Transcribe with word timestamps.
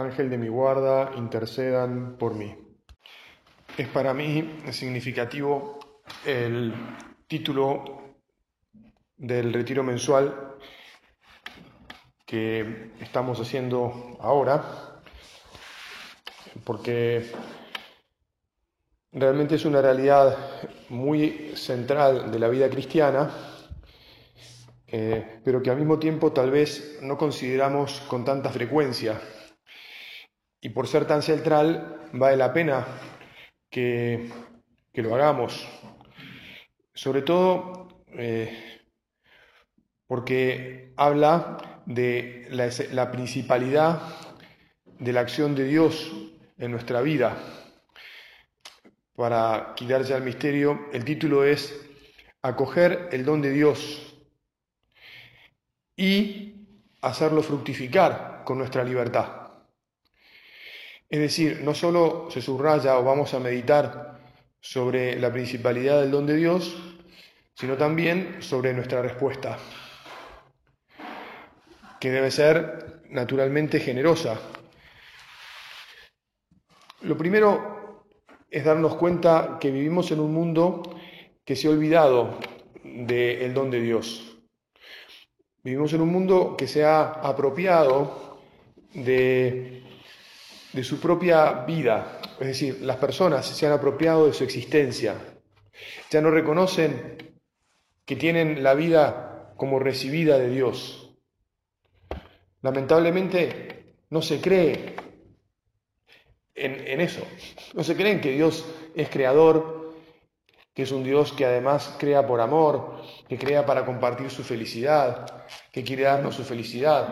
Ángel 0.00 0.30
de 0.30 0.38
mi 0.38 0.48
guarda, 0.48 1.12
intercedan 1.16 2.16
por 2.18 2.34
mí. 2.34 2.56
Es 3.76 3.88
para 3.88 4.12
mí 4.12 4.58
significativo 4.72 5.78
el 6.24 6.74
título 7.26 8.16
del 9.16 9.52
retiro 9.52 9.82
mensual 9.82 10.56
que 12.26 12.92
estamos 13.00 13.40
haciendo 13.40 14.16
ahora, 14.20 15.00
porque 16.64 17.30
realmente 19.12 19.56
es 19.56 19.64
una 19.64 19.82
realidad 19.82 20.36
muy 20.88 21.52
central 21.54 22.30
de 22.30 22.38
la 22.38 22.48
vida 22.48 22.70
cristiana, 22.70 23.30
eh, 24.86 25.40
pero 25.44 25.62
que 25.62 25.70
al 25.70 25.76
mismo 25.76 25.98
tiempo 25.98 26.32
tal 26.32 26.50
vez 26.50 26.98
no 27.02 27.18
consideramos 27.18 28.00
con 28.08 28.24
tanta 28.24 28.50
frecuencia. 28.50 29.20
Y 30.60 30.68
por 30.70 30.86
ser 30.86 31.06
tan 31.06 31.22
central, 31.22 32.08
vale 32.12 32.36
la 32.36 32.52
pena 32.52 32.86
que, 33.70 34.30
lo 34.94 35.14
hagamos. 35.14 35.66
Sobre 36.92 37.22
todo 37.22 37.88
eh, 38.08 38.80
porque 40.06 40.92
habla 40.96 41.82
de 41.86 42.46
la, 42.50 42.68
la 42.92 43.10
principalidad 43.10 44.02
de 44.98 45.12
la 45.12 45.20
acción 45.20 45.54
de 45.54 45.64
Dios 45.64 46.12
en 46.58 46.70
nuestra 46.72 47.00
vida. 47.00 47.36
Para 49.14 49.72
quitar 49.74 50.02
ya 50.02 50.16
el 50.16 50.24
misterio, 50.24 50.88
el 50.92 51.04
título 51.04 51.44
es 51.44 51.74
Acoger 52.42 53.08
el 53.12 53.24
don 53.24 53.40
de 53.40 53.50
Dios 53.50 54.16
y 55.96 56.54
hacerlo 57.02 57.42
fructificar 57.42 58.42
con 58.44 58.58
nuestra 58.58 58.84
libertad. 58.84 59.39
Es 61.10 61.18
decir, 61.18 61.62
no 61.62 61.74
solo 61.74 62.28
se 62.30 62.40
subraya 62.40 62.96
o 62.96 63.02
vamos 63.02 63.34
a 63.34 63.40
meditar 63.40 64.20
sobre 64.60 65.18
la 65.18 65.32
principalidad 65.32 66.00
del 66.00 66.12
don 66.12 66.24
de 66.24 66.36
Dios, 66.36 66.76
sino 67.52 67.76
también 67.76 68.36
sobre 68.40 68.72
nuestra 68.72 69.02
respuesta, 69.02 69.58
que 71.98 72.12
debe 72.12 72.30
ser 72.30 73.02
naturalmente 73.10 73.80
generosa. 73.80 74.40
Lo 77.00 77.18
primero 77.18 78.04
es 78.48 78.64
darnos 78.64 78.94
cuenta 78.94 79.58
que 79.60 79.72
vivimos 79.72 80.12
en 80.12 80.20
un 80.20 80.32
mundo 80.32 80.96
que 81.44 81.56
se 81.56 81.66
ha 81.66 81.70
olvidado 81.70 82.38
del 82.84 83.52
don 83.52 83.68
de 83.72 83.80
Dios. 83.80 84.38
Vivimos 85.64 85.92
en 85.92 86.02
un 86.02 86.12
mundo 86.12 86.54
que 86.56 86.68
se 86.68 86.84
ha 86.84 87.02
apropiado 87.02 88.38
de 88.94 89.89
de 90.72 90.84
su 90.84 91.00
propia 91.00 91.64
vida, 91.64 92.20
es 92.38 92.46
decir, 92.46 92.78
las 92.82 92.96
personas 92.96 93.46
se 93.46 93.66
han 93.66 93.72
apropiado 93.72 94.26
de 94.26 94.32
su 94.32 94.44
existencia, 94.44 95.16
ya 96.10 96.20
no 96.20 96.30
reconocen 96.30 97.40
que 98.04 98.16
tienen 98.16 98.62
la 98.62 98.74
vida 98.74 99.52
como 99.56 99.78
recibida 99.78 100.38
de 100.38 100.50
Dios. 100.50 101.16
Lamentablemente 102.62 103.94
no 104.10 104.22
se 104.22 104.40
cree 104.40 104.96
en, 106.54 107.00
eso, 107.00 107.26
no 107.74 107.82
se 107.84 107.96
creen 107.96 108.20
que 108.20 108.32
Dios 108.32 108.66
es 108.94 109.08
creador, 109.08 109.94
que 110.74 110.82
es 110.82 110.92
un 110.92 111.04
Dios 111.04 111.32
que 111.32 111.46
además 111.46 111.96
crea 111.98 112.26
por 112.26 112.40
amor, 112.40 113.02
que 113.28 113.38
crea 113.38 113.64
para 113.64 113.86
compartir 113.86 114.30
su 114.30 114.44
felicidad, 114.44 115.46
que 115.72 115.82
quiere 115.82 116.02
darnos 116.02 116.34
su 116.34 116.44
felicidad. 116.44 117.08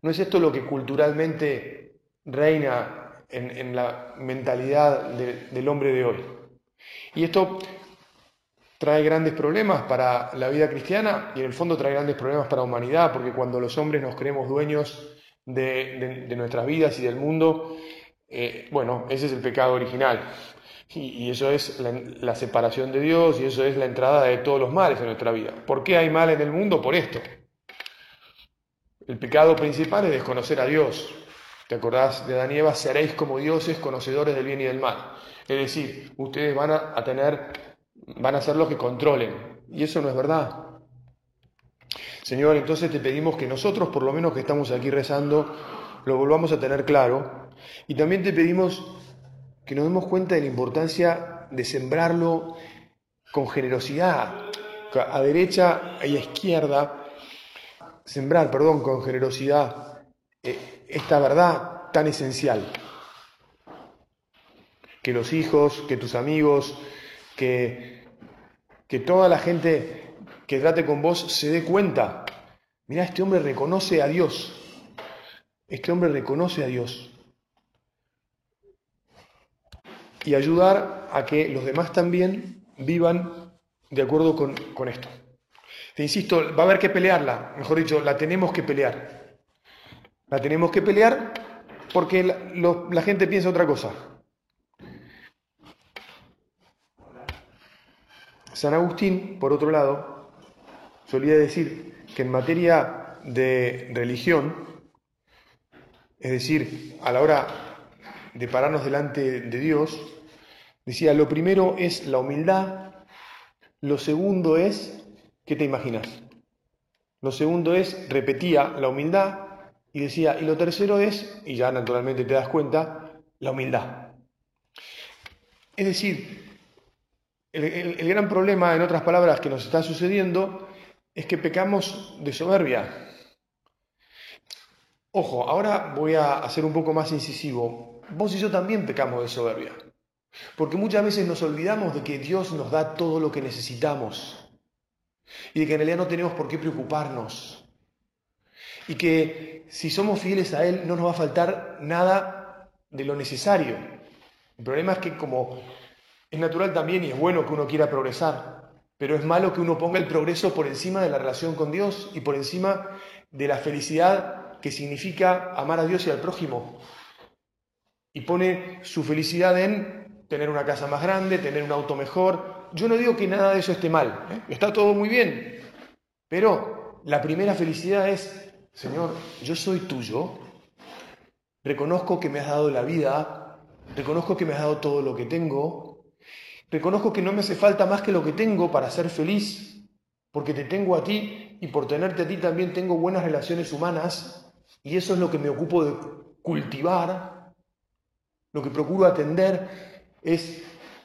¿No 0.00 0.10
es 0.10 0.18
esto 0.18 0.40
lo 0.40 0.50
que 0.50 0.64
culturalmente 0.64 1.81
reina 2.24 3.24
en, 3.28 3.74
la 3.74 4.14
mentalidad 4.18 5.10
del 5.10 5.68
hombre 5.68 5.92
de 5.92 6.04
hoy. 6.04 6.24
Y 7.14 7.24
esto 7.24 7.58
trae 8.78 9.02
grandes 9.02 9.32
problemas 9.34 9.82
para 9.82 10.34
la 10.34 10.48
vida 10.48 10.68
cristiana 10.68 11.32
y 11.36 11.40
en 11.40 11.46
el 11.46 11.52
fondo 11.52 11.76
trae 11.76 11.92
grandes 11.92 12.16
problemas 12.16 12.48
para 12.48 12.62
la 12.62 12.66
humanidad, 12.66 13.12
porque 13.12 13.32
cuando 13.32 13.60
los 13.60 13.78
hombres 13.78 14.02
nos 14.02 14.16
creemos 14.16 14.48
dueños 14.48 15.16
de, 15.44 16.26
nuestras 16.36 16.66
vidas 16.66 16.98
y 16.98 17.02
del 17.02 17.16
mundo, 17.16 17.76
eh, 18.28 18.68
bueno, 18.70 19.06
ese 19.08 19.26
es 19.26 19.32
el 19.32 19.40
pecado 19.40 19.74
original. 19.74 20.20
Y, 20.94 21.30
eso 21.30 21.50
es 21.50 21.80
la, 21.80 22.34
separación 22.34 22.92
de 22.92 23.00
Dios 23.00 23.40
y 23.40 23.46
eso 23.46 23.64
es 23.64 23.76
la 23.78 23.86
entrada 23.86 24.24
de 24.24 24.38
todos 24.38 24.60
los 24.60 24.72
males 24.72 24.98
en 24.98 25.06
nuestra 25.06 25.32
vida. 25.32 25.54
¿Por 25.66 25.82
qué 25.82 25.96
hay 25.96 26.10
mal 26.10 26.28
en 26.28 26.40
el 26.40 26.50
mundo? 26.50 26.82
Por 26.82 26.94
esto. 26.94 27.18
El 29.06 29.18
pecado 29.18 29.56
principal 29.56 30.04
es 30.04 30.10
desconocer 30.10 30.60
a 30.60 30.66
Dios. 30.66 31.21
¿Te 31.68 31.74
acordás 31.74 32.26
de 32.26 32.34
Danieva? 32.34 32.74
Seréis 32.74 33.14
como 33.14 33.38
dioses 33.38 33.78
conocedores 33.78 34.34
del 34.34 34.44
bien 34.44 34.60
y 34.60 34.64
del 34.64 34.80
mal. 34.80 35.12
Es 35.48 35.58
decir, 35.58 36.12
ustedes 36.16 36.54
van 36.54 36.70
a, 36.70 37.02
tener, 37.04 37.52
van 38.16 38.34
a 38.34 38.40
ser 38.40 38.56
los 38.56 38.68
que 38.68 38.76
controlen. 38.76 39.62
Y 39.68 39.82
eso 39.82 40.00
no 40.00 40.08
es 40.08 40.14
verdad. 40.14 40.50
Señor, 42.22 42.56
entonces 42.56 42.90
te 42.90 43.00
pedimos 43.00 43.36
que 43.36 43.46
nosotros, 43.46 43.88
por 43.88 44.02
lo 44.02 44.12
menos 44.12 44.32
que 44.32 44.40
estamos 44.40 44.70
aquí 44.70 44.90
rezando, 44.90 45.56
lo 46.04 46.16
volvamos 46.16 46.52
a 46.52 46.60
tener 46.60 46.84
claro. 46.84 47.50
Y 47.86 47.94
también 47.94 48.22
te 48.22 48.32
pedimos 48.32 48.96
que 49.64 49.74
nos 49.74 49.84
demos 49.84 50.06
cuenta 50.06 50.34
de 50.34 50.42
la 50.42 50.46
importancia 50.48 51.46
de 51.50 51.64
sembrarlo 51.64 52.56
con 53.32 53.48
generosidad, 53.48 54.50
a 54.94 55.20
derecha 55.20 55.98
y 56.04 56.16
a 56.16 56.20
izquierda, 56.20 57.06
sembrar, 58.04 58.50
perdón, 58.50 58.82
con 58.82 59.02
generosidad 59.02 60.02
eh, 60.42 60.71
esta 60.92 61.18
verdad 61.18 61.90
tan 61.92 62.06
esencial. 62.06 62.66
Que 65.02 65.12
los 65.12 65.32
hijos, 65.32 65.82
que 65.88 65.96
tus 65.96 66.14
amigos, 66.14 66.78
que, 67.36 68.04
que 68.86 69.00
toda 69.00 69.28
la 69.28 69.38
gente 69.38 70.14
que 70.46 70.60
trate 70.60 70.84
con 70.84 71.02
vos 71.02 71.32
se 71.32 71.48
dé 71.48 71.64
cuenta. 71.64 72.24
Mira, 72.86 73.04
este 73.04 73.22
hombre 73.22 73.40
reconoce 73.40 74.02
a 74.02 74.06
Dios. 74.06 74.52
Este 75.66 75.90
hombre 75.90 76.10
reconoce 76.10 76.62
a 76.62 76.66
Dios. 76.66 77.10
Y 80.24 80.34
ayudar 80.34 81.08
a 81.10 81.24
que 81.24 81.48
los 81.48 81.64
demás 81.64 81.92
también 81.92 82.64
vivan 82.76 83.52
de 83.90 84.02
acuerdo 84.02 84.36
con, 84.36 84.54
con 84.74 84.88
esto. 84.88 85.08
Te 85.96 86.02
insisto, 86.02 86.54
va 86.54 86.62
a 86.62 86.66
haber 86.66 86.78
que 86.78 86.90
pelearla, 86.90 87.54
mejor 87.58 87.78
dicho, 87.78 88.00
la 88.00 88.16
tenemos 88.16 88.52
que 88.52 88.62
pelear. 88.62 89.21
La 90.32 90.40
tenemos 90.40 90.70
que 90.70 90.80
pelear 90.80 91.34
porque 91.92 92.22
la, 92.24 93.02
gente 93.02 93.26
piensa 93.26 93.50
otra 93.50 93.66
cosa. 93.66 93.92
San 98.54 98.72
Agustín, 98.72 99.38
por 99.38 99.52
otro 99.52 99.70
lado, 99.70 100.32
solía 101.04 101.36
decir 101.36 102.06
que 102.16 102.22
en 102.22 102.30
materia 102.30 103.18
de 103.24 103.90
religión, 103.92 104.54
es 106.18 106.30
decir, 106.30 106.98
a 107.02 107.12
la 107.12 107.20
hora 107.20 107.46
de 108.32 108.48
pararnos 108.48 108.86
delante 108.86 109.42
de 109.42 109.60
Dios, 109.60 110.00
decía, 110.86 111.12
lo 111.12 111.28
primero 111.28 111.74
es 111.76 112.06
la 112.06 112.20
humildad, 112.20 113.04
lo 113.82 113.98
segundo 113.98 114.56
es, 114.56 115.04
¿qué 115.44 115.56
te 115.56 115.64
imaginas? 115.64 116.08
Lo 117.20 117.32
segundo 117.32 117.74
es, 117.74 118.08
repetía, 118.08 118.68
la 118.68 118.88
humildad, 118.88 119.51
y 119.92 120.00
decía, 120.00 120.38
y 120.40 120.44
lo 120.44 120.56
tercero 120.56 120.98
es, 120.98 121.40
y 121.44 121.56
ya 121.56 121.70
naturalmente 121.70 122.24
te 122.24 122.34
das 122.34 122.48
cuenta, 122.48 123.12
la 123.40 123.50
humildad. 123.50 124.08
Es 125.76 125.86
decir, 125.86 126.58
el, 127.52 128.08
gran 128.08 128.28
problema, 128.28 128.74
en 128.74 128.82
otras 128.82 129.02
palabras, 129.02 129.40
que 129.40 129.50
nos 129.50 129.64
está 129.64 129.82
sucediendo 129.82 130.68
es 131.14 131.26
que 131.26 131.36
pecamos 131.36 132.16
de 132.20 132.32
soberbia. 132.32 133.10
Ojo, 135.10 135.48
ahora 135.48 135.92
voy 135.94 136.14
a 136.14 136.38
hacer 136.38 136.64
un 136.64 136.72
poco 136.72 136.94
más 136.94 137.12
incisivo. 137.12 138.00
Vos 138.10 138.34
y 138.34 138.38
yo 138.38 138.50
también 138.50 138.86
pecamos 138.86 139.22
de 139.22 139.28
soberbia. 139.28 139.72
Porque 140.56 140.78
muchas 140.78 141.04
veces 141.04 141.28
nos 141.28 141.42
olvidamos 141.42 141.94
de 141.94 142.02
que 142.02 142.18
Dios 142.18 142.52
nos 142.52 142.70
da 142.70 142.94
todo 142.94 143.20
lo 143.20 143.30
que 143.30 143.42
necesitamos. 143.42 144.48
Y 145.52 145.60
de 145.60 145.66
que 145.66 145.74
en 145.74 145.80
realidad 145.80 145.98
no 145.98 146.06
tenemos 146.06 146.32
por 146.32 146.48
qué 146.48 146.58
preocuparnos 146.58 147.61
y 148.88 148.94
que 148.94 149.64
si 149.68 149.90
somos 149.90 150.20
fieles 150.20 150.54
a 150.54 150.66
Él 150.66 150.82
no 150.86 150.96
nos 150.96 151.06
va 151.06 151.10
a 151.10 151.14
faltar 151.14 151.78
nada 151.80 152.70
de 152.90 153.04
lo 153.04 153.16
necesario. 153.16 153.76
El 154.58 154.64
problema 154.64 154.92
es 154.92 154.98
que 154.98 155.16
como 155.16 155.60
es 156.30 156.38
natural 156.38 156.72
también 156.72 157.04
y 157.04 157.10
es 157.10 157.18
bueno 157.18 157.46
que 157.46 157.52
uno 157.52 157.66
quiera 157.66 157.90
progresar, 157.90 158.70
pero 158.98 159.16
es 159.16 159.24
malo 159.24 159.52
que 159.52 159.60
uno 159.60 159.78
ponga 159.78 159.98
el 159.98 160.06
progreso 160.06 160.54
por 160.54 160.66
encima 160.66 161.02
de 161.02 161.10
la 161.10 161.18
relación 161.18 161.54
con 161.54 161.72
Dios 161.72 162.10
y 162.14 162.20
por 162.20 162.34
encima 162.34 162.88
de 163.30 163.48
la 163.48 163.56
felicidad 163.56 164.58
que 164.60 164.70
significa 164.70 165.52
amar 165.56 165.80
a 165.80 165.86
Dios 165.86 166.06
y 166.06 166.10
al 166.10 166.20
prójimo. 166.20 166.78
Y 168.14 168.22
pone 168.22 168.80
su 168.82 169.02
felicidad 169.02 169.58
en 169.60 170.24
tener 170.28 170.48
una 170.48 170.64
casa 170.64 170.86
más 170.86 171.02
grande, 171.02 171.38
tener 171.38 171.62
un 171.62 171.72
auto 171.72 171.96
mejor. 171.96 172.68
Yo 172.72 172.88
no 172.88 172.96
digo 172.96 173.16
que 173.16 173.26
nada 173.26 173.52
de 173.52 173.60
eso 173.60 173.72
esté 173.72 173.90
mal, 173.90 174.26
¿eh? 174.30 174.40
está 174.48 174.72
todo 174.72 174.94
muy 174.94 175.08
bien, 175.08 175.60
pero 176.28 177.02
la 177.04 177.20
primera 177.20 177.54
felicidad 177.54 178.08
es, 178.08 178.51
Señor, 178.72 179.10
yo 179.42 179.54
soy 179.54 179.80
tuyo, 179.80 180.32
reconozco 181.62 182.18
que 182.18 182.28
me 182.28 182.40
has 182.40 182.48
dado 182.48 182.70
la 182.70 182.82
vida, 182.82 183.60
reconozco 183.94 184.36
que 184.36 184.44
me 184.44 184.54
has 184.54 184.60
dado 184.60 184.78
todo 184.78 185.02
lo 185.02 185.14
que 185.14 185.26
tengo, 185.26 185.92
Reconozco 186.72 187.12
que 187.12 187.20
no 187.20 187.32
me 187.32 187.40
hace 187.40 187.54
falta 187.54 187.84
más 187.84 188.00
que 188.00 188.12
lo 188.12 188.24
que 188.24 188.32
tengo 188.32 188.72
para 188.72 188.90
ser 188.90 189.10
feliz, 189.10 189.84
porque 190.30 190.54
te 190.54 190.64
tengo 190.64 190.96
a 190.96 191.04
ti 191.04 191.58
y 191.60 191.66
por 191.66 191.86
tenerte 191.86 192.22
a 192.22 192.26
ti 192.26 192.38
también 192.38 192.72
tengo 192.72 192.96
buenas 192.96 193.22
relaciones 193.22 193.74
humanas 193.74 194.50
y 194.82 194.96
eso 194.96 195.12
es 195.12 195.18
lo 195.18 195.30
que 195.30 195.38
me 195.38 195.50
ocupo 195.50 195.84
de 195.84 195.94
cultivar. 196.40 197.52
Lo 198.54 198.62
que 198.62 198.70
procuro 198.70 199.04
atender 199.04 199.68
es 200.22 200.62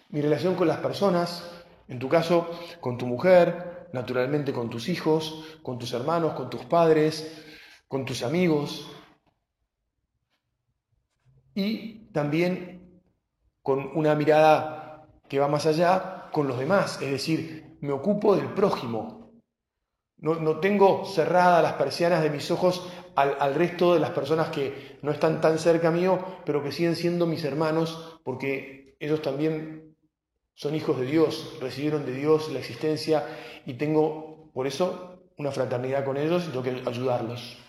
mi 0.09 0.21
relación 0.21 0.55
con 0.55 0.69
las 0.69 0.77
personas, 0.77 1.43
en 1.89 1.99
tu 1.99 2.07
caso 2.07 2.49
con 2.79 2.97
tu 2.97 3.05
mujer, 3.05 3.89
naturalmente 3.91 4.53
con 4.53 4.69
tus 4.69 4.87
hijos, 4.87 5.59
con 5.63 5.77
tus 5.77 5.91
hermanos, 5.91 6.31
con 6.31 6.49
tus 6.49 6.63
padres, 6.63 7.43
con 7.87 8.05
tus 8.05 8.23
amigos 8.23 8.91
y 11.55 12.05
también 12.11 13.01
con 13.61 13.97
una 13.97 14.15
mirada 14.15 15.07
que 15.27 15.39
va 15.39 15.47
más 15.47 15.65
allá 15.65 16.29
con 16.31 16.47
los 16.47 16.59
demás, 16.59 17.01
es 17.01 17.11
decir, 17.11 17.77
me 17.81 17.91
ocupo 17.91 18.35
del 18.35 18.53
prójimo. 18.53 19.31
No, 20.19 20.59
tengo 20.59 21.05
cerradas 21.05 21.61
las 21.61 21.73
persianas 21.73 22.23
de 22.23 22.31
mis 22.31 22.49
ojos 22.49 22.87
al, 23.15 23.53
resto 23.53 23.93
de 23.93 23.99
las 23.99 24.11
personas 24.11 24.49
que 24.49 24.97
no 25.03 25.11
están 25.11 25.41
tan 25.41 25.59
cerca 25.59 25.91
mío, 25.91 26.19
pero 26.43 26.63
que 26.63 26.71
siguen 26.71 26.95
siendo 26.95 27.27
mis 27.27 27.43
hermanos, 27.43 28.19
porque 28.23 28.95
ellos 28.99 29.21
también 29.21 29.95
son 30.55 30.73
hijos 30.73 30.99
de 30.99 31.05
Dios, 31.05 31.57
recibieron 31.61 32.05
de 32.05 32.13
Dios 32.13 32.51
la 32.51 32.59
existencia 32.59 33.25
y 33.65 33.75
tengo 33.75 34.49
por 34.53 34.65
eso 34.65 35.19
una 35.37 35.51
fraternidad 35.51 36.03
con 36.03 36.17
ellos 36.17 36.45
y 36.45 36.49
tengo 36.49 36.63
que 36.63 36.81
ayudarlos. 36.89 37.66